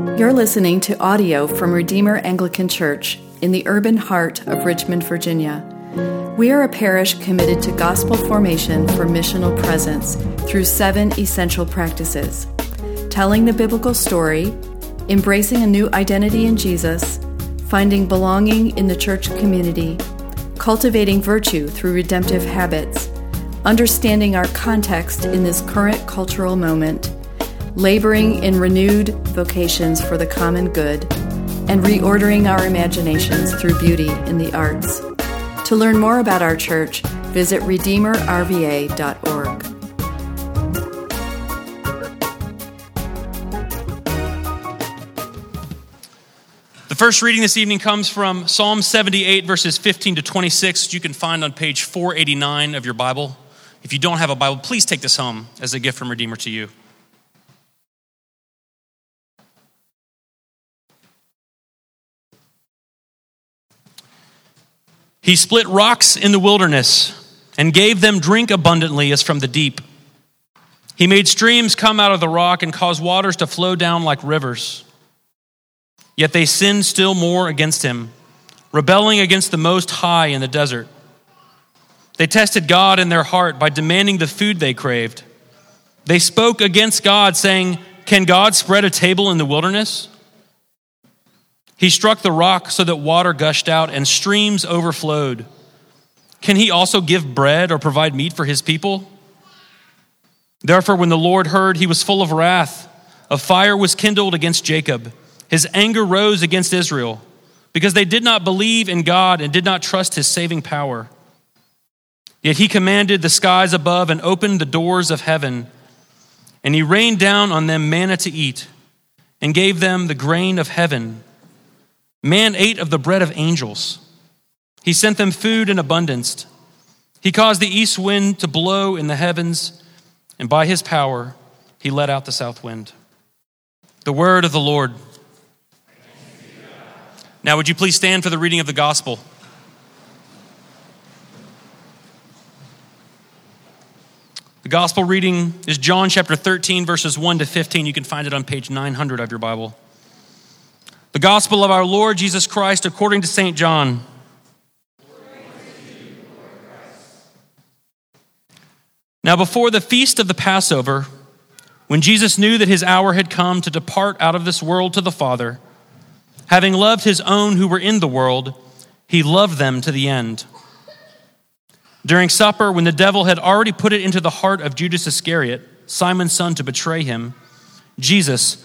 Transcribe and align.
You're 0.00 0.32
listening 0.32 0.80
to 0.80 0.98
audio 0.98 1.46
from 1.46 1.74
Redeemer 1.74 2.16
Anglican 2.16 2.68
Church 2.68 3.18
in 3.42 3.52
the 3.52 3.62
urban 3.68 3.98
heart 3.98 4.40
of 4.46 4.64
Richmond, 4.64 5.04
Virginia. 5.04 5.62
We 6.38 6.50
are 6.52 6.62
a 6.62 6.70
parish 6.70 7.18
committed 7.18 7.62
to 7.64 7.72
gospel 7.72 8.16
formation 8.16 8.88
for 8.88 9.04
missional 9.04 9.62
presence 9.62 10.14
through 10.50 10.64
seven 10.64 11.12
essential 11.20 11.66
practices 11.66 12.46
telling 13.10 13.44
the 13.44 13.52
biblical 13.52 13.92
story, 13.92 14.46
embracing 15.10 15.62
a 15.62 15.66
new 15.66 15.90
identity 15.92 16.46
in 16.46 16.56
Jesus, 16.56 17.20
finding 17.68 18.08
belonging 18.08 18.74
in 18.78 18.86
the 18.86 18.96
church 18.96 19.28
community, 19.38 19.98
cultivating 20.56 21.20
virtue 21.20 21.68
through 21.68 21.92
redemptive 21.92 22.42
habits, 22.42 23.10
understanding 23.66 24.34
our 24.34 24.48
context 24.48 25.26
in 25.26 25.44
this 25.44 25.60
current 25.60 26.06
cultural 26.06 26.56
moment 26.56 27.14
laboring 27.76 28.42
in 28.42 28.58
renewed 28.58 29.10
vocations 29.28 30.04
for 30.04 30.18
the 30.18 30.26
common 30.26 30.72
good, 30.72 31.06
and 31.68 31.84
reordering 31.84 32.50
our 32.50 32.66
imaginations 32.66 33.54
through 33.54 33.78
beauty 33.78 34.10
in 34.26 34.38
the 34.38 34.52
arts. 34.54 35.00
To 35.68 35.76
learn 35.76 35.98
more 35.98 36.18
about 36.18 36.42
our 36.42 36.56
church, 36.56 37.02
visit 37.32 37.62
redeemerrva.org. 37.62 39.62
The 46.88 46.96
first 46.96 47.22
reading 47.22 47.40
this 47.40 47.56
evening 47.56 47.78
comes 47.78 48.08
from 48.08 48.48
Psalm 48.48 48.82
78, 48.82 49.46
verses 49.46 49.78
15 49.78 50.16
to 50.16 50.22
26, 50.22 50.86
which 50.86 50.94
you 50.94 50.98
can 50.98 51.12
find 51.12 51.44
on 51.44 51.52
page 51.52 51.84
489 51.84 52.74
of 52.74 52.84
your 52.84 52.94
Bible. 52.94 53.36
If 53.84 53.92
you 53.92 54.00
don't 54.00 54.18
have 54.18 54.28
a 54.28 54.34
Bible, 54.34 54.56
please 54.56 54.84
take 54.84 55.00
this 55.00 55.16
home 55.16 55.46
as 55.60 55.72
a 55.72 55.78
gift 55.78 55.96
from 55.96 56.10
Redeemer 56.10 56.34
to 56.36 56.50
you. 56.50 56.68
He 65.22 65.36
split 65.36 65.66
rocks 65.68 66.16
in 66.16 66.32
the 66.32 66.38
wilderness 66.38 67.16
and 67.58 67.72
gave 67.72 68.00
them 68.00 68.20
drink 68.20 68.50
abundantly 68.50 69.12
as 69.12 69.22
from 69.22 69.38
the 69.38 69.48
deep. 69.48 69.80
He 70.96 71.06
made 71.06 71.28
streams 71.28 71.74
come 71.74 72.00
out 72.00 72.12
of 72.12 72.20
the 72.20 72.28
rock 72.28 72.62
and 72.62 72.72
caused 72.72 73.02
waters 73.02 73.36
to 73.36 73.46
flow 73.46 73.74
down 73.74 74.02
like 74.02 74.22
rivers. 74.22 74.84
Yet 76.16 76.32
they 76.32 76.44
sinned 76.44 76.84
still 76.84 77.14
more 77.14 77.48
against 77.48 77.82
him, 77.82 78.10
rebelling 78.72 79.20
against 79.20 79.50
the 79.50 79.56
Most 79.56 79.90
High 79.90 80.26
in 80.26 80.40
the 80.40 80.48
desert. 80.48 80.88
They 82.18 82.26
tested 82.26 82.68
God 82.68 82.98
in 82.98 83.08
their 83.08 83.22
heart 83.22 83.58
by 83.58 83.70
demanding 83.70 84.18
the 84.18 84.26
food 84.26 84.60
they 84.60 84.74
craved. 84.74 85.22
They 86.04 86.18
spoke 86.18 86.60
against 86.60 87.02
God, 87.02 87.36
saying, 87.36 87.78
Can 88.04 88.24
God 88.24 88.54
spread 88.54 88.84
a 88.84 88.90
table 88.90 89.30
in 89.30 89.38
the 89.38 89.46
wilderness? 89.46 90.08
He 91.80 91.88
struck 91.88 92.20
the 92.20 92.30
rock 92.30 92.70
so 92.70 92.84
that 92.84 92.96
water 92.96 93.32
gushed 93.32 93.66
out 93.66 93.88
and 93.88 94.06
streams 94.06 94.66
overflowed. 94.66 95.46
Can 96.42 96.56
he 96.56 96.70
also 96.70 97.00
give 97.00 97.34
bread 97.34 97.72
or 97.72 97.78
provide 97.78 98.14
meat 98.14 98.34
for 98.34 98.44
his 98.44 98.60
people? 98.60 99.10
Therefore, 100.60 100.96
when 100.96 101.08
the 101.08 101.16
Lord 101.16 101.46
heard, 101.46 101.78
he 101.78 101.86
was 101.86 102.02
full 102.02 102.20
of 102.20 102.32
wrath. 102.32 102.86
A 103.30 103.38
fire 103.38 103.74
was 103.74 103.94
kindled 103.94 104.34
against 104.34 104.62
Jacob. 104.62 105.10
His 105.48 105.66
anger 105.72 106.04
rose 106.04 106.42
against 106.42 106.74
Israel 106.74 107.22
because 107.72 107.94
they 107.94 108.04
did 108.04 108.22
not 108.22 108.44
believe 108.44 108.90
in 108.90 109.02
God 109.02 109.40
and 109.40 109.50
did 109.50 109.64
not 109.64 109.80
trust 109.80 110.16
his 110.16 110.26
saving 110.26 110.60
power. 110.60 111.08
Yet 112.42 112.58
he 112.58 112.68
commanded 112.68 113.22
the 113.22 113.30
skies 113.30 113.72
above 113.72 114.10
and 114.10 114.20
opened 114.20 114.60
the 114.60 114.66
doors 114.66 115.10
of 115.10 115.22
heaven, 115.22 115.66
and 116.62 116.74
he 116.74 116.82
rained 116.82 117.18
down 117.18 117.52
on 117.52 117.68
them 117.68 117.88
manna 117.88 118.18
to 118.18 118.30
eat 118.30 118.68
and 119.40 119.54
gave 119.54 119.80
them 119.80 120.08
the 120.08 120.14
grain 120.14 120.58
of 120.58 120.68
heaven. 120.68 121.24
Man 122.22 122.54
ate 122.54 122.78
of 122.78 122.90
the 122.90 122.98
bread 122.98 123.22
of 123.22 123.32
angels. 123.34 123.98
He 124.82 124.92
sent 124.92 125.16
them 125.18 125.30
food 125.30 125.68
in 125.70 125.78
abundance. 125.78 126.46
He 127.20 127.32
caused 127.32 127.60
the 127.60 127.68
east 127.68 127.98
wind 127.98 128.38
to 128.40 128.48
blow 128.48 128.96
in 128.96 129.06
the 129.06 129.16
heavens, 129.16 129.82
and 130.38 130.48
by 130.48 130.66
his 130.66 130.82
power 130.82 131.34
he 131.78 131.90
let 131.90 132.10
out 132.10 132.24
the 132.24 132.32
south 132.32 132.62
wind. 132.62 132.92
The 134.04 134.12
word 134.12 134.44
of 134.44 134.52
the 134.52 134.60
Lord. 134.60 134.92
Now, 137.42 137.56
would 137.56 137.68
you 137.68 137.74
please 137.74 137.96
stand 137.96 138.22
for 138.22 138.30
the 138.30 138.38
reading 138.38 138.60
of 138.60 138.66
the 138.66 138.74
gospel? 138.74 139.18
The 144.62 144.68
gospel 144.68 145.04
reading 145.04 145.54
is 145.66 145.78
John 145.78 146.10
chapter 146.10 146.36
13, 146.36 146.84
verses 146.84 147.16
1 147.18 147.38
to 147.38 147.46
15. 147.46 147.86
You 147.86 147.94
can 147.94 148.04
find 148.04 148.26
it 148.26 148.34
on 148.34 148.44
page 148.44 148.68
900 148.68 149.20
of 149.20 149.30
your 149.30 149.38
Bible. 149.38 149.74
The 151.12 151.18
gospel 151.18 151.64
of 151.64 151.72
our 151.72 151.84
Lord 151.84 152.18
Jesus 152.18 152.46
Christ 152.46 152.86
according 152.86 153.22
to 153.22 153.26
St. 153.26 153.56
John. 153.56 154.04
Now, 159.24 159.34
before 159.34 159.72
the 159.72 159.80
feast 159.80 160.20
of 160.20 160.28
the 160.28 160.34
Passover, 160.34 161.06
when 161.88 162.00
Jesus 162.00 162.38
knew 162.38 162.58
that 162.58 162.68
his 162.68 162.84
hour 162.84 163.12
had 163.14 163.28
come 163.28 163.60
to 163.60 163.70
depart 163.70 164.18
out 164.20 164.36
of 164.36 164.44
this 164.44 164.62
world 164.62 164.94
to 164.94 165.00
the 165.00 165.10
Father, 165.10 165.58
having 166.46 166.74
loved 166.74 167.02
his 167.02 167.20
own 167.22 167.56
who 167.56 167.66
were 167.66 167.80
in 167.80 167.98
the 167.98 168.08
world, 168.08 168.54
he 169.08 169.24
loved 169.24 169.58
them 169.58 169.80
to 169.80 169.90
the 169.90 170.08
end. 170.08 170.44
During 172.06 172.28
supper, 172.28 172.70
when 172.70 172.84
the 172.84 172.92
devil 172.92 173.24
had 173.24 173.40
already 173.40 173.72
put 173.72 173.92
it 173.92 174.00
into 174.00 174.20
the 174.20 174.30
heart 174.30 174.60
of 174.60 174.76
Judas 174.76 175.08
Iscariot, 175.08 175.66
Simon's 175.86 176.32
son, 176.32 176.54
to 176.54 176.62
betray 176.62 177.02
him, 177.02 177.34
Jesus, 177.98 178.64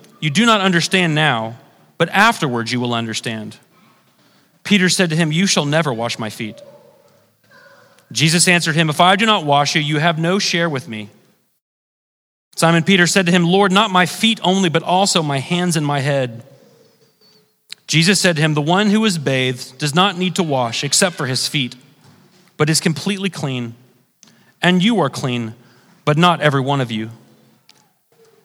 you 0.21 0.29
do 0.29 0.45
not 0.45 0.61
understand 0.61 1.15
now, 1.15 1.57
but 1.97 2.07
afterwards 2.09 2.71
you 2.71 2.79
will 2.79 2.93
understand. 2.93 3.57
Peter 4.63 4.87
said 4.87 5.09
to 5.09 5.15
him, 5.15 5.31
You 5.31 5.47
shall 5.47 5.65
never 5.65 5.91
wash 5.91 6.19
my 6.19 6.29
feet. 6.29 6.61
Jesus 8.11 8.47
answered 8.47 8.75
him, 8.75 8.89
If 8.89 9.01
I 9.01 9.15
do 9.15 9.25
not 9.25 9.45
wash 9.45 9.75
you, 9.75 9.81
you 9.81 9.97
have 9.97 10.19
no 10.19 10.37
share 10.37 10.69
with 10.69 10.87
me. 10.87 11.09
Simon 12.55 12.83
Peter 12.83 13.07
said 13.07 13.25
to 13.25 13.31
him, 13.31 13.45
Lord, 13.45 13.71
not 13.71 13.89
my 13.89 14.05
feet 14.05 14.39
only, 14.43 14.69
but 14.69 14.83
also 14.83 15.23
my 15.23 15.39
hands 15.39 15.75
and 15.75 15.85
my 15.85 15.99
head. 15.99 16.43
Jesus 17.87 18.19
said 18.19 18.35
to 18.35 18.41
him, 18.41 18.53
The 18.53 18.61
one 18.61 18.89
who 18.91 19.03
is 19.05 19.17
bathed 19.17 19.79
does 19.79 19.95
not 19.95 20.17
need 20.17 20.35
to 20.35 20.43
wash 20.43 20.83
except 20.83 21.15
for 21.15 21.25
his 21.25 21.47
feet, 21.47 21.75
but 22.57 22.69
is 22.69 22.79
completely 22.79 23.29
clean. 23.31 23.73
And 24.61 24.83
you 24.83 24.99
are 24.99 25.09
clean, 25.09 25.55
but 26.05 26.17
not 26.17 26.41
every 26.41 26.61
one 26.61 26.81
of 26.81 26.91
you 26.91 27.09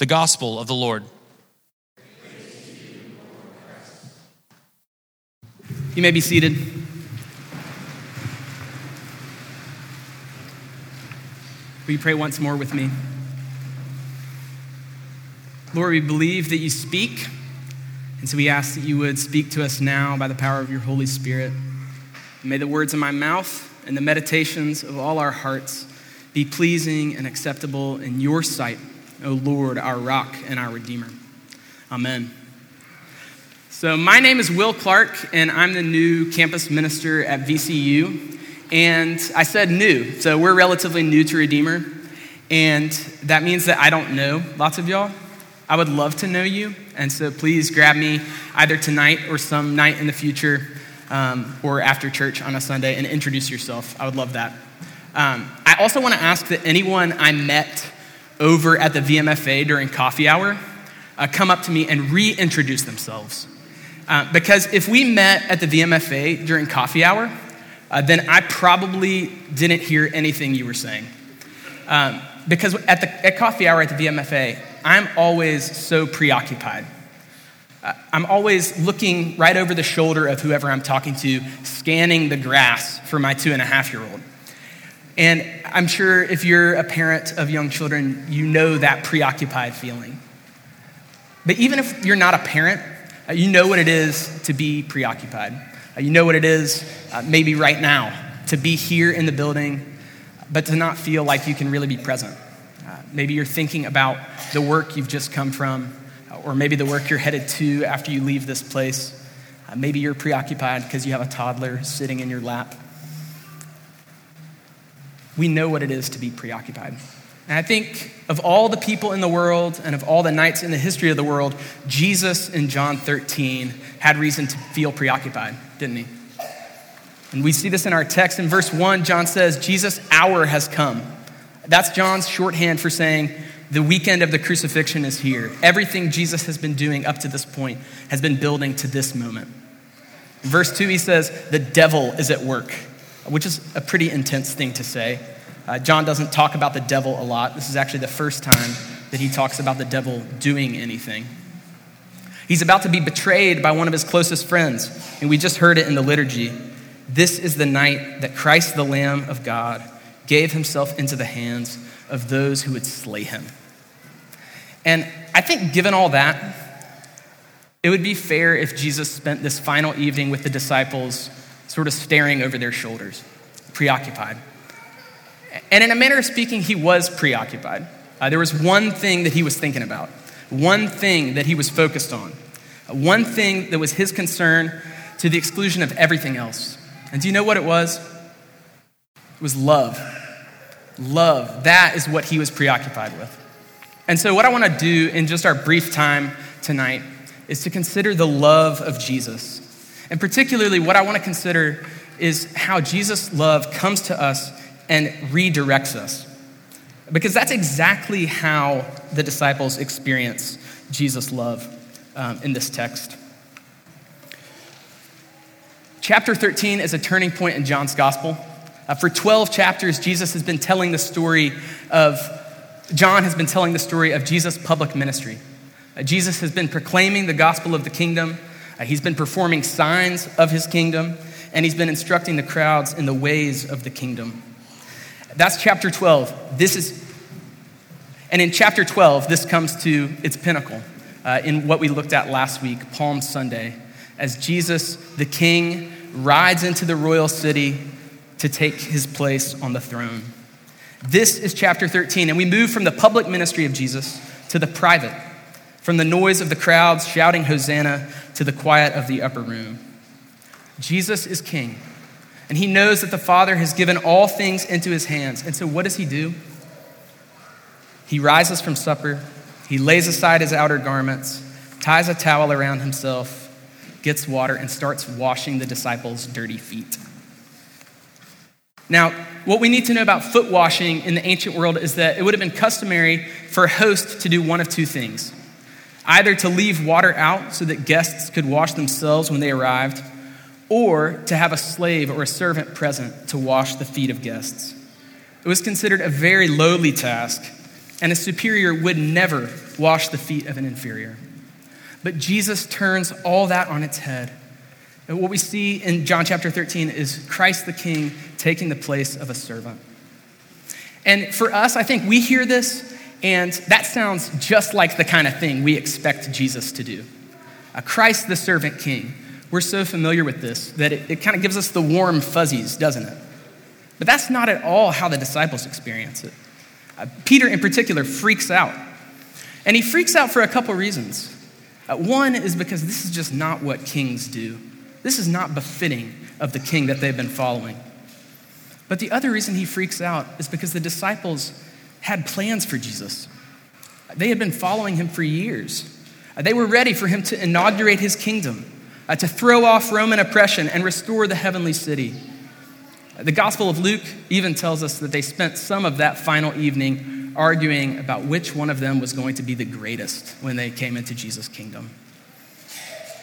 The 0.00 0.06
gospel 0.06 0.58
of 0.58 0.66
the 0.66 0.74
Lord. 0.74 1.04
You 5.94 6.00
may 6.00 6.10
be 6.10 6.22
seated. 6.22 6.56
Will 11.84 11.92
you 11.92 11.98
pray 11.98 12.14
once 12.14 12.40
more 12.40 12.56
with 12.56 12.72
me? 12.72 12.88
Lord, 15.74 15.90
we 15.90 16.00
believe 16.00 16.48
that 16.48 16.56
you 16.56 16.70
speak, 16.70 17.26
and 18.20 18.26
so 18.26 18.38
we 18.38 18.48
ask 18.48 18.76
that 18.76 18.84
you 18.84 18.96
would 18.96 19.18
speak 19.18 19.50
to 19.50 19.62
us 19.62 19.82
now 19.82 20.16
by 20.16 20.28
the 20.28 20.34
power 20.34 20.60
of 20.60 20.70
your 20.70 20.80
Holy 20.80 21.04
Spirit. 21.04 21.52
may 22.42 22.56
the 22.56 22.66
words 22.66 22.94
of 22.94 22.98
my 22.98 23.10
mouth 23.10 23.70
and 23.86 23.94
the 23.94 24.00
meditations 24.00 24.82
of 24.82 24.96
all 24.96 25.18
our 25.18 25.32
hearts 25.32 25.84
be 26.32 26.46
pleasing 26.46 27.14
and 27.16 27.26
acceptable 27.26 28.00
in 28.00 28.22
your 28.22 28.42
sight 28.42 28.78
O 29.22 29.32
Lord, 29.32 29.76
our 29.76 29.98
rock 29.98 30.34
and 30.48 30.58
our 30.58 30.70
redeemer. 30.70 31.08
Amen. 31.92 32.30
So, 33.68 33.96
my 33.96 34.18
name 34.18 34.40
is 34.40 34.50
Will 34.50 34.72
Clark, 34.72 35.28
and 35.32 35.50
I'm 35.50 35.74
the 35.74 35.82
new 35.82 36.30
campus 36.30 36.70
minister 36.70 37.24
at 37.24 37.40
VCU. 37.40 38.38
And 38.72 39.20
I 39.34 39.42
said 39.42 39.70
new, 39.70 40.20
so 40.20 40.38
we're 40.38 40.54
relatively 40.54 41.02
new 41.02 41.24
to 41.24 41.36
Redeemer. 41.36 41.84
And 42.50 42.92
that 43.24 43.42
means 43.42 43.66
that 43.66 43.78
I 43.78 43.90
don't 43.90 44.14
know 44.14 44.42
lots 44.56 44.78
of 44.78 44.88
y'all. 44.88 45.10
I 45.68 45.76
would 45.76 45.88
love 45.88 46.16
to 46.16 46.26
know 46.26 46.42
you, 46.42 46.74
and 46.96 47.12
so 47.12 47.30
please 47.30 47.70
grab 47.70 47.96
me 47.96 48.20
either 48.54 48.76
tonight 48.76 49.28
or 49.28 49.38
some 49.38 49.76
night 49.76 49.98
in 49.98 50.06
the 50.06 50.12
future 50.12 50.66
um, 51.10 51.56
or 51.62 51.80
after 51.80 52.08
church 52.10 52.42
on 52.42 52.56
a 52.56 52.60
Sunday 52.60 52.96
and 52.96 53.06
introduce 53.06 53.50
yourself. 53.50 54.00
I 54.00 54.06
would 54.06 54.16
love 54.16 54.32
that. 54.32 54.52
Um, 55.14 55.50
I 55.66 55.76
also 55.80 56.00
want 56.00 56.14
to 56.14 56.20
ask 56.20 56.48
that 56.48 56.64
anyone 56.64 57.12
I 57.18 57.32
met 57.32 57.92
over 58.40 58.76
at 58.76 58.92
the 58.94 59.00
VMFA 59.00 59.66
during 59.66 59.88
coffee 59.88 60.26
hour 60.26 60.58
uh, 61.18 61.26
come 61.30 61.50
up 61.50 61.62
to 61.62 61.70
me 61.70 61.86
and 61.86 62.10
reintroduce 62.10 62.82
themselves. 62.82 63.46
Uh, 64.08 64.32
because 64.32 64.72
if 64.72 64.88
we 64.88 65.04
met 65.04 65.48
at 65.50 65.60
the 65.60 65.66
VMFA 65.66 66.44
during 66.46 66.66
coffee 66.66 67.04
hour, 67.04 67.30
uh, 67.90 68.00
then 68.00 68.28
I 68.28 68.40
probably 68.40 69.26
didn't 69.54 69.82
hear 69.82 70.10
anything 70.12 70.54
you 70.54 70.64
were 70.64 70.74
saying. 70.74 71.06
Um, 71.86 72.20
because 72.48 72.74
at, 72.86 73.02
the, 73.02 73.26
at 73.26 73.36
coffee 73.36 73.68
hour 73.68 73.82
at 73.82 73.90
the 73.90 73.94
VMFA, 73.94 74.58
I'm 74.84 75.08
always 75.16 75.76
so 75.76 76.06
preoccupied. 76.06 76.86
Uh, 77.82 77.92
I'm 78.12 78.26
always 78.26 78.78
looking 78.78 79.36
right 79.36 79.56
over 79.56 79.74
the 79.74 79.82
shoulder 79.82 80.26
of 80.26 80.40
whoever 80.40 80.70
I'm 80.70 80.82
talking 80.82 81.14
to, 81.16 81.40
scanning 81.64 82.30
the 82.30 82.36
grass 82.36 82.98
for 83.08 83.18
my 83.18 83.34
two 83.34 83.52
and 83.52 83.60
a 83.60 83.64
half 83.64 83.92
year 83.92 84.02
old. 84.02 84.20
And 85.16 85.44
I'm 85.66 85.86
sure 85.86 86.22
if 86.22 86.44
you're 86.44 86.74
a 86.74 86.84
parent 86.84 87.32
of 87.36 87.50
young 87.50 87.70
children, 87.70 88.26
you 88.28 88.46
know 88.46 88.78
that 88.78 89.04
preoccupied 89.04 89.74
feeling. 89.74 90.20
But 91.44 91.58
even 91.58 91.78
if 91.78 92.04
you're 92.04 92.16
not 92.16 92.34
a 92.34 92.38
parent, 92.38 92.80
uh, 93.28 93.32
you 93.32 93.50
know 93.50 93.66
what 93.66 93.78
it 93.78 93.88
is 93.88 94.42
to 94.44 94.52
be 94.52 94.82
preoccupied. 94.82 95.52
Uh, 95.96 96.00
you 96.00 96.10
know 96.10 96.24
what 96.24 96.34
it 96.34 96.44
is, 96.44 96.84
uh, 97.12 97.22
maybe 97.26 97.54
right 97.54 97.80
now, 97.80 98.16
to 98.48 98.56
be 98.56 98.76
here 98.76 99.10
in 99.10 99.26
the 99.26 99.32
building, 99.32 99.98
but 100.50 100.66
to 100.66 100.76
not 100.76 100.96
feel 100.96 101.24
like 101.24 101.46
you 101.46 101.54
can 101.54 101.70
really 101.70 101.86
be 101.86 101.96
present. 101.96 102.36
maybe 103.12 103.34
you're 103.34 103.44
thinking 103.44 103.86
about 103.86 104.18
the 104.52 104.60
work 104.60 104.96
you've 104.96 105.08
just 105.08 105.32
come 105.32 105.50
from, 105.50 105.92
or 106.44 106.54
maybe 106.54 106.76
the 106.76 106.86
work 106.86 107.10
you're 107.10 107.18
headed 107.18 107.48
to 107.48 107.84
after 107.84 108.10
you 108.10 108.20
leave 108.20 108.46
this 108.46 108.62
place. 108.62 109.16
maybe 109.76 110.00
you're 110.00 110.14
preoccupied 110.14 110.82
because 110.84 111.06
you 111.06 111.12
have 111.12 111.20
a 111.20 111.30
toddler 111.30 111.82
sitting 111.82 112.20
in 112.20 112.30
your 112.30 112.40
lap. 112.40 112.74
We 115.36 115.48
know 115.48 115.68
what 115.68 115.82
it 115.82 115.90
is 115.90 116.10
to 116.10 116.18
be 116.18 116.30
preoccupied. 116.30 116.94
And 117.48 117.58
I 117.58 117.62
think 117.62 118.12
of 118.28 118.40
all 118.40 118.68
the 118.68 118.76
people 118.76 119.12
in 119.12 119.20
the 119.20 119.28
world 119.28 119.80
and 119.84 119.94
of 119.94 120.04
all 120.04 120.22
the 120.22 120.30
nights 120.30 120.62
in 120.62 120.70
the 120.70 120.78
history 120.78 121.10
of 121.10 121.16
the 121.16 121.24
world, 121.24 121.54
Jesus 121.86 122.48
in 122.48 122.68
John 122.68 122.96
13 122.96 123.74
had 123.98 124.16
reason 124.16 124.46
to 124.46 124.56
feel 124.56 124.92
preoccupied, 124.92 125.56
didn't 125.78 125.96
he? 125.96 126.06
And 127.32 127.44
we 127.44 127.52
see 127.52 127.68
this 127.68 127.86
in 127.86 127.92
our 127.92 128.04
text. 128.04 128.38
In 128.38 128.48
verse 128.48 128.72
1, 128.72 129.04
John 129.04 129.26
says, 129.26 129.58
Jesus' 129.64 130.00
hour 130.10 130.46
has 130.46 130.68
come. 130.68 131.02
That's 131.66 131.90
John's 131.90 132.28
shorthand 132.28 132.80
for 132.80 132.90
saying, 132.90 133.30
the 133.70 133.82
weekend 133.82 134.22
of 134.22 134.32
the 134.32 134.38
crucifixion 134.38 135.04
is 135.04 135.20
here. 135.20 135.52
Everything 135.62 136.10
Jesus 136.10 136.46
has 136.46 136.58
been 136.58 136.74
doing 136.74 137.06
up 137.06 137.18
to 137.18 137.28
this 137.28 137.44
point 137.44 137.78
has 138.08 138.20
been 138.20 138.36
building 138.36 138.74
to 138.76 138.88
this 138.88 139.14
moment. 139.14 139.46
Verse 140.42 140.76
2, 140.76 140.88
he 140.88 140.98
says, 140.98 141.30
The 141.50 141.60
devil 141.60 142.12
is 142.12 142.30
at 142.30 142.40
work, 142.40 142.74
which 143.28 143.46
is 143.46 143.60
a 143.76 143.80
pretty 143.80 144.10
intense 144.10 144.54
thing 144.54 144.72
to 144.74 144.84
say. 144.84 145.18
Uh, 145.66 145.78
John 145.78 146.04
doesn't 146.04 146.32
talk 146.32 146.54
about 146.54 146.74
the 146.74 146.80
devil 146.80 147.20
a 147.20 147.24
lot. 147.24 147.54
This 147.54 147.68
is 147.68 147.76
actually 147.76 148.00
the 148.00 148.08
first 148.08 148.42
time 148.42 148.72
that 149.10 149.20
he 149.20 149.28
talks 149.28 149.60
about 149.60 149.78
the 149.78 149.84
devil 149.84 150.20
doing 150.38 150.76
anything. 150.76 151.26
He's 152.48 152.62
about 152.62 152.82
to 152.82 152.88
be 152.88 153.00
betrayed 153.00 153.62
by 153.62 153.72
one 153.72 153.86
of 153.86 153.92
his 153.92 154.02
closest 154.02 154.46
friends, 154.46 154.90
and 155.20 155.30
we 155.30 155.38
just 155.38 155.58
heard 155.58 155.78
it 155.78 155.86
in 155.86 155.94
the 155.94 156.02
liturgy. 156.02 156.50
This 157.08 157.38
is 157.38 157.56
the 157.56 157.66
night 157.66 158.22
that 158.22 158.34
Christ, 158.34 158.74
the 158.74 158.84
Lamb 158.84 159.28
of 159.28 159.44
God, 159.44 159.82
gave 160.26 160.52
himself 160.52 160.98
into 160.98 161.14
the 161.14 161.24
hands 161.24 161.78
of 162.08 162.28
those 162.28 162.62
who 162.62 162.72
would 162.72 162.86
slay 162.86 163.22
him. 163.22 163.44
And 164.84 165.06
I 165.34 165.40
think, 165.40 165.72
given 165.72 165.94
all 165.94 166.08
that, 166.10 166.56
it 167.82 167.90
would 167.90 168.02
be 168.02 168.14
fair 168.14 168.56
if 168.56 168.76
Jesus 168.76 169.10
spent 169.10 169.42
this 169.42 169.58
final 169.58 169.94
evening 169.98 170.30
with 170.30 170.42
the 170.42 170.50
disciples 170.50 171.30
sort 171.70 171.86
of 171.86 171.92
staring 171.92 172.42
over 172.42 172.58
their 172.58 172.72
shoulders, 172.72 173.22
preoccupied. 173.74 174.36
And 175.70 175.84
in 175.84 175.92
a 175.92 175.94
manner 175.94 176.18
of 176.18 176.24
speaking, 176.24 176.62
he 176.62 176.74
was 176.74 177.08
preoccupied. 177.08 177.86
Uh, 178.20 178.28
there 178.28 178.40
was 178.40 178.52
one 178.52 178.90
thing 178.90 179.22
that 179.22 179.32
he 179.32 179.44
was 179.44 179.56
thinking 179.56 179.82
about, 179.82 180.08
one 180.50 180.88
thing 180.88 181.34
that 181.34 181.46
he 181.46 181.54
was 181.54 181.70
focused 181.70 182.12
on, 182.12 182.32
one 182.88 183.24
thing 183.24 183.70
that 183.70 183.78
was 183.78 183.92
his 183.92 184.10
concern 184.10 184.82
to 185.18 185.28
the 185.28 185.38
exclusion 185.38 185.80
of 185.84 185.92
everything 185.92 186.36
else. 186.36 186.76
And 187.12 187.22
do 187.22 187.28
you 187.28 187.32
know 187.32 187.44
what 187.44 187.56
it 187.56 187.62
was? 187.62 188.00
It 189.14 189.40
was 189.40 189.54
love. 189.54 189.96
Love. 190.98 191.62
That 191.62 191.94
is 191.94 192.08
what 192.08 192.24
he 192.24 192.40
was 192.40 192.50
preoccupied 192.50 193.16
with. 193.16 193.36
And 194.08 194.18
so, 194.18 194.34
what 194.34 194.44
I 194.44 194.48
want 194.48 194.64
to 194.64 194.76
do 194.76 195.08
in 195.10 195.28
just 195.28 195.46
our 195.46 195.54
brief 195.54 195.92
time 195.92 196.32
tonight 196.62 197.02
is 197.46 197.62
to 197.62 197.70
consider 197.70 198.12
the 198.12 198.26
love 198.26 198.80
of 198.80 198.98
Jesus. 198.98 199.59
And 200.10 200.20
particularly, 200.20 200.80
what 200.80 200.96
I 200.96 201.02
want 201.02 201.16
to 201.16 201.22
consider 201.22 201.86
is 202.18 202.52
how 202.54 202.80
Jesus' 202.80 203.32
love 203.32 203.70
comes 203.70 204.02
to 204.02 204.20
us 204.20 204.50
and 204.88 205.08
redirects 205.30 205.94
us. 205.94 206.26
Because 207.10 207.32
that's 207.32 207.50
exactly 207.50 208.26
how 208.26 208.84
the 209.12 209.22
disciples 209.22 209.78
experience 209.78 210.58
Jesus' 210.90 211.32
love 211.32 211.66
um, 212.16 212.40
in 212.42 212.52
this 212.52 212.68
text. 212.70 213.16
Chapter 216.00 216.34
13 216.34 216.80
is 216.80 216.94
a 216.94 216.98
turning 216.98 217.30
point 217.30 217.56
in 217.56 217.64
John's 217.64 217.94
gospel. 217.94 218.36
Uh, 218.88 218.94
for 218.94 219.08
12 219.08 219.52
chapters, 219.52 220.00
Jesus 220.00 220.32
has 220.32 220.42
been 220.42 220.58
telling 220.58 220.90
the 220.90 220.98
story 220.98 221.52
of, 221.90 222.18
John 222.94 223.22
has 223.22 223.34
been 223.34 223.46
telling 223.46 223.72
the 223.72 223.78
story 223.78 224.12
of 224.12 224.24
Jesus' 224.24 224.58
public 224.58 224.96
ministry. 224.96 225.38
Uh, 225.96 226.02
Jesus 226.02 226.40
has 226.40 226.50
been 226.50 226.68
proclaiming 226.68 227.26
the 227.26 227.34
gospel 227.34 227.74
of 227.74 227.84
the 227.84 227.90
kingdom, 227.90 228.38
uh, 228.80 228.84
he's 228.84 229.02
been 229.02 229.14
performing 229.14 229.62
signs 229.62 230.26
of 230.38 230.50
his 230.50 230.66
kingdom, 230.66 231.18
and 231.52 231.66
he's 231.66 231.74
been 231.74 231.90
instructing 231.90 232.36
the 232.36 232.42
crowds 232.42 232.94
in 232.94 233.04
the 233.04 233.12
ways 233.12 233.70
of 233.70 233.84
the 233.84 233.90
kingdom. 233.90 234.42
That's 235.36 235.62
chapter 235.62 235.90
12. 235.90 236.58
This 236.58 236.76
is, 236.76 237.04
and 238.32 238.40
in 238.40 238.50
chapter 238.50 238.84
12, 238.84 239.28
this 239.28 239.44
comes 239.44 239.82
to 239.84 240.10
its 240.22 240.36
pinnacle 240.36 240.80
uh, 241.26 241.42
in 241.44 241.68
what 241.68 241.78
we 241.78 241.88
looked 241.88 242.14
at 242.14 242.30
last 242.30 242.62
week, 242.62 242.90
Palm 242.92 243.20
Sunday, 243.20 243.74
as 244.18 244.38
Jesus, 244.38 244.96
the 245.16 245.26
King, 245.26 245.92
rides 246.14 246.64
into 246.64 246.86
the 246.86 246.96
royal 246.96 247.28
city 247.28 247.78
to 248.38 248.48
take 248.48 248.74
his 248.74 249.06
place 249.06 249.60
on 249.62 249.74
the 249.74 249.80
throne. 249.80 250.22
This 251.06 251.38
is 251.38 251.52
chapter 251.52 251.86
13, 251.86 252.30
and 252.30 252.38
we 252.38 252.46
move 252.46 252.70
from 252.70 252.84
the 252.84 252.92
public 252.92 253.28
ministry 253.28 253.66
of 253.66 253.74
Jesus 253.74 254.20
to 254.48 254.58
the 254.58 254.66
private, 254.66 255.14
from 255.82 255.98
the 255.98 256.04
noise 256.04 256.40
of 256.40 256.48
the 256.48 256.56
crowds 256.56 257.06
shouting 257.06 257.44
Hosanna 257.44 258.10
to 258.40 258.44
the 258.44 258.52
quiet 258.54 258.94
of 258.94 259.06
the 259.06 259.20
upper 259.20 259.42
room. 259.42 259.78
Jesus 260.78 261.26
is 261.26 261.42
king 261.42 261.78
and 262.48 262.56
he 262.56 262.66
knows 262.66 263.02
that 263.02 263.10
the 263.10 263.18
Father 263.18 263.54
has 263.54 263.74
given 263.74 263.98
all 263.98 264.26
things 264.26 264.64
into 264.64 264.88
his 264.88 265.04
hands. 265.04 265.44
And 265.44 265.54
so, 265.54 265.66
what 265.66 265.82
does 265.82 265.96
he 265.96 266.06
do? 266.06 266.32
He 268.06 268.18
rises 268.18 268.62
from 268.62 268.76
supper, 268.76 269.22
he 269.68 269.76
lays 269.76 270.08
aside 270.08 270.40
his 270.40 270.54
outer 270.54 270.78
garments, 270.78 271.44
ties 271.80 272.08
a 272.08 272.14
towel 272.14 272.50
around 272.50 272.80
himself, 272.80 273.54
gets 274.00 274.26
water, 274.26 274.54
and 274.54 274.70
starts 274.70 275.06
washing 275.06 275.58
the 275.58 275.66
disciples' 275.66 276.26
dirty 276.26 276.56
feet. 276.56 276.96
Now, 278.88 279.10
what 279.44 279.60
we 279.60 279.68
need 279.68 279.84
to 279.84 279.92
know 279.92 280.00
about 280.00 280.24
foot 280.24 280.50
washing 280.50 281.00
in 281.00 281.14
the 281.14 281.26
ancient 281.26 281.56
world 281.56 281.76
is 281.76 281.96
that 281.96 282.16
it 282.16 282.22
would 282.22 282.32
have 282.32 282.40
been 282.40 282.50
customary 282.50 283.26
for 283.50 283.64
a 283.64 283.68
host 283.68 284.22
to 284.22 284.30
do 284.30 284.40
one 284.40 284.62
of 284.62 284.70
two 284.70 284.86
things 284.86 285.34
either 286.06 286.34
to 286.34 286.48
leave 286.48 286.84
water 286.84 287.14
out 287.14 287.54
so 287.54 287.64
that 287.64 287.84
guests 287.84 288.30
could 288.30 288.44
wash 288.44 288.74
themselves 288.74 289.30
when 289.30 289.40
they 289.40 289.50
arrived 289.50 290.02
or 290.68 291.22
to 291.26 291.36
have 291.36 291.52
a 291.52 291.56
slave 291.56 292.10
or 292.10 292.22
a 292.22 292.26
servant 292.26 292.74
present 292.74 293.28
to 293.28 293.36
wash 293.36 293.74
the 293.74 293.84
feet 293.84 294.08
of 294.08 294.22
guests. 294.22 294.74
It 295.44 295.48
was 295.48 295.60
considered 295.60 296.00
a 296.00 296.08
very 296.08 296.48
lowly 296.48 296.92
task, 296.92 297.42
and 298.00 298.12
a 298.12 298.16
superior 298.16 298.72
would 298.72 298.96
never 298.96 299.50
wash 299.78 300.08
the 300.08 300.18
feet 300.18 300.46
of 300.46 300.58
an 300.58 300.64
inferior. 300.64 301.16
But 302.02 302.18
Jesus 302.18 302.66
turns 302.66 303.12
all 303.24 303.48
that 303.48 303.68
on 303.68 303.82
its 303.82 303.98
head. 303.98 304.30
And 305.08 305.20
what 305.20 305.30
we 305.30 305.38
see 305.38 305.82
in 305.82 306.06
John 306.06 306.24
chapter 306.24 306.50
13 306.50 306.88
is 306.88 307.26
Christ 307.28 307.66
the 307.66 307.72
King 307.72 308.12
taking 308.38 308.68
the 308.68 308.76
place 308.76 309.16
of 309.16 309.28
a 309.28 309.34
servant. 309.34 309.80
And 311.04 311.34
for 311.34 311.52
us, 311.52 311.76
I 311.76 311.82
think 311.82 312.08
we 312.08 312.20
hear 312.20 312.46
this, 312.46 312.89
and 313.22 313.52
that 313.68 313.86
sounds 313.86 314.30
just 314.38 314.74
like 314.74 314.96
the 314.96 315.04
kind 315.04 315.26
of 315.26 315.38
thing 315.38 315.62
we 315.62 315.76
expect 315.76 316.32
Jesus 316.32 316.72
to 316.72 316.84
do. 316.84 317.04
A 317.74 317.82
Christ 317.82 318.28
the 318.28 318.36
servant 318.36 318.78
king 318.78 319.14
we're 319.50 319.60
so 319.60 319.84
familiar 319.84 320.22
with 320.24 320.40
this 320.40 320.70
that 320.72 320.92
it, 320.92 321.10
it 321.10 321.16
kind 321.16 321.34
of 321.34 321.42
gives 321.42 321.56
us 321.56 321.68
the 321.68 321.82
warm 321.82 322.20
fuzzies, 322.20 322.76
doesn't 322.76 323.04
it? 323.04 323.18
But 323.98 324.06
that's 324.06 324.30
not 324.30 324.48
at 324.48 324.62
all 324.62 324.92
how 324.92 325.08
the 325.08 325.18
disciples 325.18 325.66
experience 325.66 326.24
it. 326.24 326.32
Uh, 326.96 327.06
Peter, 327.24 327.48
in 327.48 327.60
particular, 327.60 328.04
freaks 328.04 328.50
out. 328.50 328.74
And 329.66 329.76
he 329.76 329.82
freaks 329.82 330.14
out 330.14 330.30
for 330.30 330.40
a 330.42 330.48
couple 330.48 330.72
reasons. 330.74 331.36
Uh, 331.88 331.96
one 331.96 332.34
is 332.34 332.54
because 332.54 332.86
this 332.86 333.04
is 333.04 333.10
just 333.10 333.34
not 333.34 333.62
what 333.62 333.84
kings 333.84 334.28
do. 334.28 334.58
This 335.02 335.18
is 335.18 335.28
not 335.28 335.54
befitting 335.54 336.14
of 336.38 336.52
the 336.52 336.60
king 336.60 336.86
that 336.86 337.00
they've 337.00 337.16
been 337.16 337.28
following. 337.28 337.76
But 338.88 339.00
the 339.00 339.10
other 339.10 339.30
reason 339.30 339.54
he 339.54 339.64
freaks 339.64 340.00
out 340.00 340.26
is 340.38 340.48
because 340.48 340.72
the 340.72 340.80
disciples 340.80 341.52
had 342.00 342.26
plans 342.26 342.64
for 342.64 342.78
Jesus. 342.78 343.28
They 344.16 344.28
had 344.28 344.38
been 344.38 344.52
following 344.52 344.96
him 344.96 345.08
for 345.08 345.22
years. 345.22 345.96
They 346.36 346.52
were 346.52 346.66
ready 346.66 346.94
for 346.94 347.06
him 347.06 347.22
to 347.24 347.42
inaugurate 347.42 348.00
his 348.00 348.16
kingdom, 348.16 348.64
uh, 349.08 349.16
to 349.16 349.28
throw 349.28 349.64
off 349.64 349.92
Roman 349.92 350.18
oppression 350.18 350.68
and 350.68 350.84
restore 350.84 351.26
the 351.26 351.34
heavenly 351.34 351.72
city. 351.72 352.14
The 353.18 353.32
Gospel 353.32 353.68
of 353.68 353.78
Luke 353.78 354.02
even 354.30 354.54
tells 354.54 354.82
us 354.82 354.98
that 355.00 355.12
they 355.12 355.22
spent 355.22 355.58
some 355.58 355.84
of 355.84 355.98
that 355.98 356.18
final 356.18 356.54
evening 356.58 357.34
arguing 357.36 357.98
about 357.98 358.24
which 358.24 358.56
one 358.56 358.70
of 358.70 358.80
them 358.80 359.00
was 359.00 359.12
going 359.12 359.34
to 359.34 359.42
be 359.42 359.54
the 359.54 359.64
greatest 359.64 360.30
when 360.40 360.56
they 360.56 360.70
came 360.70 360.96
into 360.96 361.14
Jesus' 361.14 361.48
kingdom. 361.48 361.90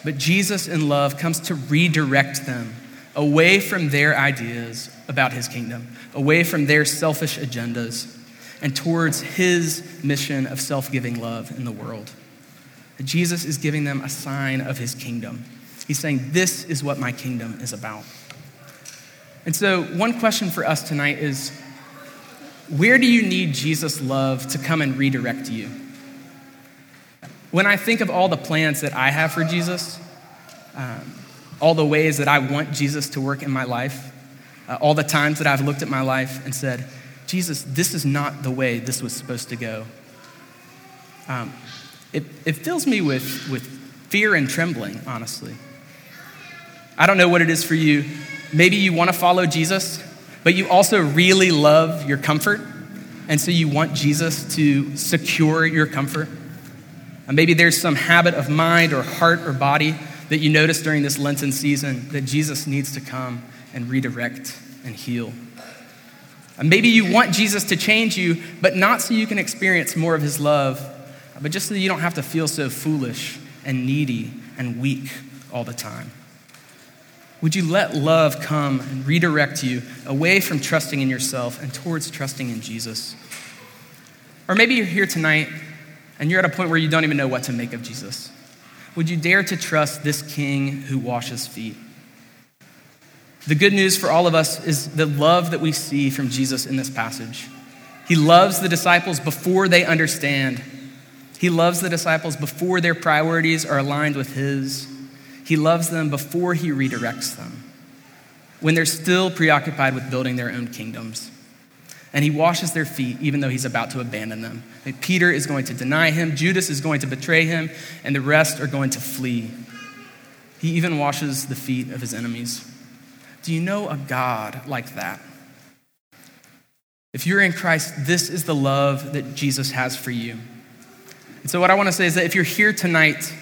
But 0.04 0.16
Jesus, 0.16 0.68
in 0.68 0.88
love, 0.88 1.18
comes 1.18 1.40
to 1.40 1.54
redirect 1.54 2.46
them 2.46 2.74
away 3.16 3.58
from 3.58 3.90
their 3.90 4.16
ideas 4.16 4.90
about 5.08 5.32
his 5.32 5.48
kingdom, 5.48 5.88
away 6.14 6.44
from 6.44 6.66
their 6.66 6.84
selfish 6.84 7.36
agendas, 7.38 8.17
and 8.60 8.74
towards 8.74 9.20
his 9.20 10.02
mission 10.02 10.46
of 10.46 10.60
self 10.60 10.90
giving 10.90 11.20
love 11.20 11.56
in 11.56 11.64
the 11.64 11.72
world. 11.72 12.10
Jesus 13.04 13.44
is 13.44 13.58
giving 13.58 13.84
them 13.84 14.00
a 14.00 14.08
sign 14.08 14.60
of 14.60 14.78
his 14.78 14.94
kingdom. 14.94 15.44
He's 15.86 15.98
saying, 15.98 16.32
This 16.32 16.64
is 16.64 16.82
what 16.82 16.98
my 16.98 17.12
kingdom 17.12 17.58
is 17.60 17.72
about. 17.72 18.04
And 19.46 19.54
so, 19.54 19.84
one 19.84 20.18
question 20.18 20.50
for 20.50 20.66
us 20.66 20.86
tonight 20.86 21.18
is 21.18 21.50
where 22.68 22.98
do 22.98 23.06
you 23.06 23.22
need 23.22 23.54
Jesus' 23.54 24.00
love 24.02 24.46
to 24.48 24.58
come 24.58 24.82
and 24.82 24.98
redirect 24.98 25.48
you? 25.48 25.70
When 27.50 27.64
I 27.64 27.76
think 27.76 28.02
of 28.02 28.10
all 28.10 28.28
the 28.28 28.36
plans 28.36 28.82
that 28.82 28.92
I 28.92 29.10
have 29.10 29.32
for 29.32 29.42
Jesus, 29.42 29.98
um, 30.74 31.14
all 31.60 31.74
the 31.74 31.86
ways 31.86 32.18
that 32.18 32.28
I 32.28 32.40
want 32.40 32.72
Jesus 32.72 33.08
to 33.10 33.22
work 33.22 33.42
in 33.42 33.50
my 33.50 33.64
life, 33.64 34.12
uh, 34.68 34.76
all 34.82 34.92
the 34.92 35.02
times 35.02 35.38
that 35.38 35.46
I've 35.46 35.62
looked 35.62 35.80
at 35.80 35.88
my 35.88 36.02
life 36.02 36.44
and 36.44 36.54
said, 36.54 36.84
Jesus, 37.28 37.62
this 37.62 37.92
is 37.92 38.06
not 38.06 38.42
the 38.42 38.50
way 38.50 38.78
this 38.78 39.02
was 39.02 39.12
supposed 39.12 39.50
to 39.50 39.56
go. 39.56 39.84
Um, 41.28 41.52
it, 42.12 42.24
it 42.46 42.56
fills 42.56 42.86
me 42.86 43.02
with, 43.02 43.48
with 43.50 43.66
fear 44.08 44.34
and 44.34 44.48
trembling, 44.48 45.00
honestly. 45.06 45.54
I 46.96 47.06
don't 47.06 47.18
know 47.18 47.28
what 47.28 47.42
it 47.42 47.50
is 47.50 47.62
for 47.62 47.74
you. 47.74 48.06
Maybe 48.52 48.76
you 48.76 48.94
want 48.94 49.12
to 49.12 49.16
follow 49.16 49.44
Jesus, 49.44 50.02
but 50.42 50.54
you 50.54 50.70
also 50.70 51.02
really 51.02 51.50
love 51.50 52.08
your 52.08 52.16
comfort, 52.16 52.62
and 53.28 53.38
so 53.38 53.50
you 53.50 53.68
want 53.68 53.92
Jesus 53.92 54.56
to 54.56 54.96
secure 54.96 55.66
your 55.66 55.86
comfort. 55.86 56.30
And 57.26 57.36
maybe 57.36 57.52
there's 57.52 57.78
some 57.78 57.94
habit 57.94 58.32
of 58.32 58.48
mind 58.48 58.94
or 58.94 59.02
heart 59.02 59.40
or 59.40 59.52
body 59.52 59.94
that 60.30 60.38
you 60.38 60.48
notice 60.48 60.80
during 60.80 61.02
this 61.02 61.18
Lenten 61.18 61.52
season 61.52 62.08
that 62.08 62.22
Jesus 62.22 62.66
needs 62.66 62.94
to 62.94 63.02
come 63.02 63.44
and 63.74 63.90
redirect 63.90 64.58
and 64.86 64.96
heal. 64.96 65.30
Maybe 66.62 66.88
you 66.88 67.12
want 67.12 67.32
Jesus 67.32 67.64
to 67.64 67.76
change 67.76 68.16
you, 68.16 68.42
but 68.60 68.74
not 68.74 69.00
so 69.00 69.14
you 69.14 69.26
can 69.26 69.38
experience 69.38 69.94
more 69.94 70.14
of 70.14 70.22
his 70.22 70.40
love, 70.40 70.84
but 71.40 71.52
just 71.52 71.68
so 71.68 71.74
you 71.74 71.88
don't 71.88 72.00
have 72.00 72.14
to 72.14 72.22
feel 72.22 72.48
so 72.48 72.68
foolish 72.68 73.38
and 73.64 73.86
needy 73.86 74.32
and 74.56 74.80
weak 74.80 75.10
all 75.52 75.62
the 75.62 75.72
time. 75.72 76.10
Would 77.40 77.54
you 77.54 77.70
let 77.70 77.94
love 77.94 78.40
come 78.40 78.80
and 78.80 79.06
redirect 79.06 79.62
you 79.62 79.82
away 80.06 80.40
from 80.40 80.58
trusting 80.58 81.00
in 81.00 81.08
yourself 81.08 81.62
and 81.62 81.72
towards 81.72 82.10
trusting 82.10 82.50
in 82.50 82.60
Jesus? 82.60 83.14
Or 84.48 84.56
maybe 84.56 84.74
you're 84.74 84.86
here 84.86 85.06
tonight 85.06 85.48
and 86.18 86.30
you're 86.30 86.40
at 86.40 86.44
a 86.44 86.48
point 86.48 86.70
where 86.70 86.78
you 86.78 86.88
don't 86.88 87.04
even 87.04 87.16
know 87.16 87.28
what 87.28 87.44
to 87.44 87.52
make 87.52 87.72
of 87.72 87.82
Jesus. 87.82 88.32
Would 88.96 89.08
you 89.08 89.16
dare 89.16 89.44
to 89.44 89.56
trust 89.56 90.02
this 90.02 90.22
king 90.22 90.82
who 90.82 90.98
washes 90.98 91.46
feet? 91.46 91.76
The 93.48 93.54
good 93.54 93.72
news 93.72 93.96
for 93.96 94.10
all 94.10 94.26
of 94.26 94.34
us 94.34 94.62
is 94.66 94.94
the 94.94 95.06
love 95.06 95.52
that 95.52 95.62
we 95.62 95.72
see 95.72 96.10
from 96.10 96.28
Jesus 96.28 96.66
in 96.66 96.76
this 96.76 96.90
passage. 96.90 97.46
He 98.06 98.14
loves 98.14 98.60
the 98.60 98.68
disciples 98.68 99.18
before 99.18 99.68
they 99.68 99.86
understand. 99.86 100.62
He 101.38 101.48
loves 101.48 101.80
the 101.80 101.88
disciples 101.88 102.36
before 102.36 102.82
their 102.82 102.94
priorities 102.94 103.64
are 103.64 103.78
aligned 103.78 104.16
with 104.16 104.34
His. 104.34 104.86
He 105.46 105.56
loves 105.56 105.88
them 105.88 106.10
before 106.10 106.52
He 106.52 106.68
redirects 106.68 107.38
them, 107.38 107.64
when 108.60 108.74
they're 108.74 108.84
still 108.84 109.30
preoccupied 109.30 109.94
with 109.94 110.10
building 110.10 110.36
their 110.36 110.50
own 110.50 110.66
kingdoms. 110.66 111.30
And 112.12 112.26
He 112.26 112.30
washes 112.30 112.74
their 112.74 112.84
feet 112.84 113.16
even 113.22 113.40
though 113.40 113.48
He's 113.48 113.64
about 113.64 113.92
to 113.92 114.00
abandon 114.00 114.42
them. 114.42 114.62
Peter 115.00 115.30
is 115.30 115.46
going 115.46 115.64
to 115.64 115.72
deny 115.72 116.10
Him, 116.10 116.36
Judas 116.36 116.68
is 116.68 116.82
going 116.82 117.00
to 117.00 117.06
betray 117.06 117.46
Him, 117.46 117.70
and 118.04 118.14
the 118.14 118.20
rest 118.20 118.60
are 118.60 118.66
going 118.66 118.90
to 118.90 119.00
flee. 119.00 119.50
He 120.60 120.72
even 120.72 120.98
washes 120.98 121.46
the 121.46 121.54
feet 121.54 121.90
of 121.92 122.02
His 122.02 122.12
enemies. 122.12 122.67
Do 123.42 123.52
you 123.52 123.60
know 123.60 123.88
a 123.88 123.96
God 123.96 124.66
like 124.66 124.94
that? 124.94 125.20
If 127.12 127.26
you're 127.26 127.40
in 127.40 127.52
Christ, 127.52 127.94
this 127.98 128.28
is 128.28 128.44
the 128.44 128.54
love 128.54 129.14
that 129.14 129.34
Jesus 129.34 129.70
has 129.70 129.96
for 129.96 130.10
you. 130.10 130.36
And 131.42 131.50
so, 131.50 131.60
what 131.60 131.70
I 131.70 131.74
want 131.74 131.86
to 131.86 131.92
say 131.92 132.06
is 132.06 132.14
that 132.16 132.24
if 132.24 132.34
you're 132.34 132.44
here 132.44 132.72
tonight, 132.72 133.32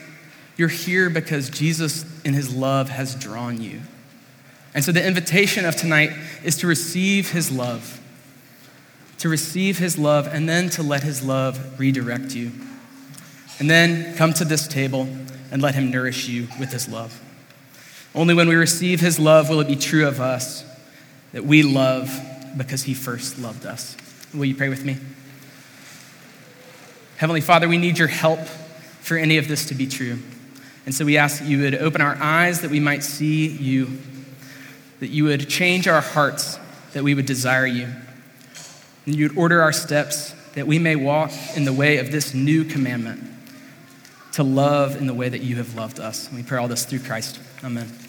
you're 0.56 0.68
here 0.68 1.10
because 1.10 1.50
Jesus, 1.50 2.04
in 2.24 2.34
his 2.34 2.54
love, 2.54 2.88
has 2.88 3.14
drawn 3.14 3.60
you. 3.60 3.80
And 4.74 4.84
so, 4.84 4.92
the 4.92 5.04
invitation 5.04 5.64
of 5.64 5.74
tonight 5.76 6.10
is 6.44 6.56
to 6.58 6.66
receive 6.66 7.32
his 7.32 7.50
love, 7.50 8.00
to 9.18 9.28
receive 9.28 9.78
his 9.78 9.98
love, 9.98 10.28
and 10.28 10.48
then 10.48 10.70
to 10.70 10.82
let 10.82 11.02
his 11.02 11.24
love 11.24 11.78
redirect 11.80 12.34
you. 12.34 12.52
And 13.58 13.68
then 13.68 14.14
come 14.16 14.32
to 14.34 14.44
this 14.44 14.68
table 14.68 15.08
and 15.50 15.60
let 15.60 15.74
him 15.74 15.90
nourish 15.90 16.28
you 16.28 16.46
with 16.60 16.70
his 16.70 16.88
love. 16.88 17.20
Only 18.16 18.32
when 18.32 18.48
we 18.48 18.54
receive 18.54 18.98
his 18.98 19.18
love 19.18 19.50
will 19.50 19.60
it 19.60 19.68
be 19.68 19.76
true 19.76 20.08
of 20.08 20.20
us 20.20 20.64
that 21.32 21.44
we 21.44 21.62
love 21.62 22.18
because 22.56 22.82
he 22.82 22.94
first 22.94 23.38
loved 23.38 23.66
us. 23.66 23.94
Will 24.32 24.46
you 24.46 24.54
pray 24.54 24.70
with 24.70 24.86
me? 24.86 24.96
Heavenly 27.18 27.42
Father, 27.42 27.68
we 27.68 27.76
need 27.76 27.98
your 27.98 28.08
help 28.08 28.40
for 28.40 29.18
any 29.18 29.36
of 29.36 29.48
this 29.48 29.66
to 29.66 29.74
be 29.74 29.86
true. 29.86 30.18
And 30.86 30.94
so 30.94 31.04
we 31.04 31.18
ask 31.18 31.40
that 31.40 31.48
you 31.48 31.60
would 31.60 31.74
open 31.74 32.00
our 32.00 32.16
eyes 32.16 32.62
that 32.62 32.70
we 32.70 32.80
might 32.80 33.02
see 33.02 33.48
you, 33.48 33.98
that 35.00 35.08
you 35.08 35.24
would 35.24 35.48
change 35.48 35.86
our 35.86 36.00
hearts, 36.00 36.58
that 36.94 37.04
we 37.04 37.14
would 37.14 37.26
desire 37.26 37.66
you. 37.66 37.88
And 39.04 39.14
you'd 39.14 39.36
order 39.36 39.60
our 39.60 39.72
steps 39.72 40.32
that 40.54 40.66
we 40.66 40.78
may 40.78 40.96
walk 40.96 41.32
in 41.54 41.66
the 41.66 41.72
way 41.72 41.98
of 41.98 42.10
this 42.10 42.32
new 42.32 42.64
commandment 42.64 43.22
to 44.32 44.42
love 44.42 44.96
in 44.96 45.06
the 45.06 45.14
way 45.14 45.28
that 45.28 45.42
you 45.42 45.56
have 45.56 45.74
loved 45.74 46.00
us. 46.00 46.28
And 46.28 46.36
we 46.36 46.42
pray 46.42 46.58
all 46.58 46.68
this 46.68 46.86
through 46.86 47.00
Christ. 47.00 47.38
Amen. 47.62 48.05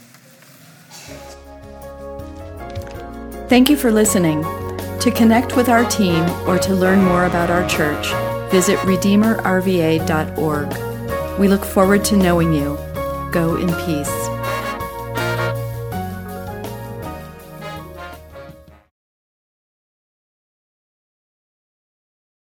Thank 3.50 3.70
you 3.70 3.78
for 3.78 3.92
listening. 3.92 4.44
To 5.00 5.12
connect 5.12 5.56
with 5.56 5.70
our 5.70 5.86
team 5.86 6.28
or 6.48 6.58
to 6.60 6.74
learn 6.74 7.04
more 7.04 7.26
about 7.26 7.50
our 7.50 7.68
church, 7.70 8.08
visit 8.52 8.78
redeemerrva.org. 8.80 11.40
We 11.40 11.48
look 11.48 11.64
forward 11.64 12.04
to 12.06 12.18
knowing 12.18 12.52
you. 12.52 12.78
Go 13.32 13.56
in 13.56 13.74
peace. 13.86 14.27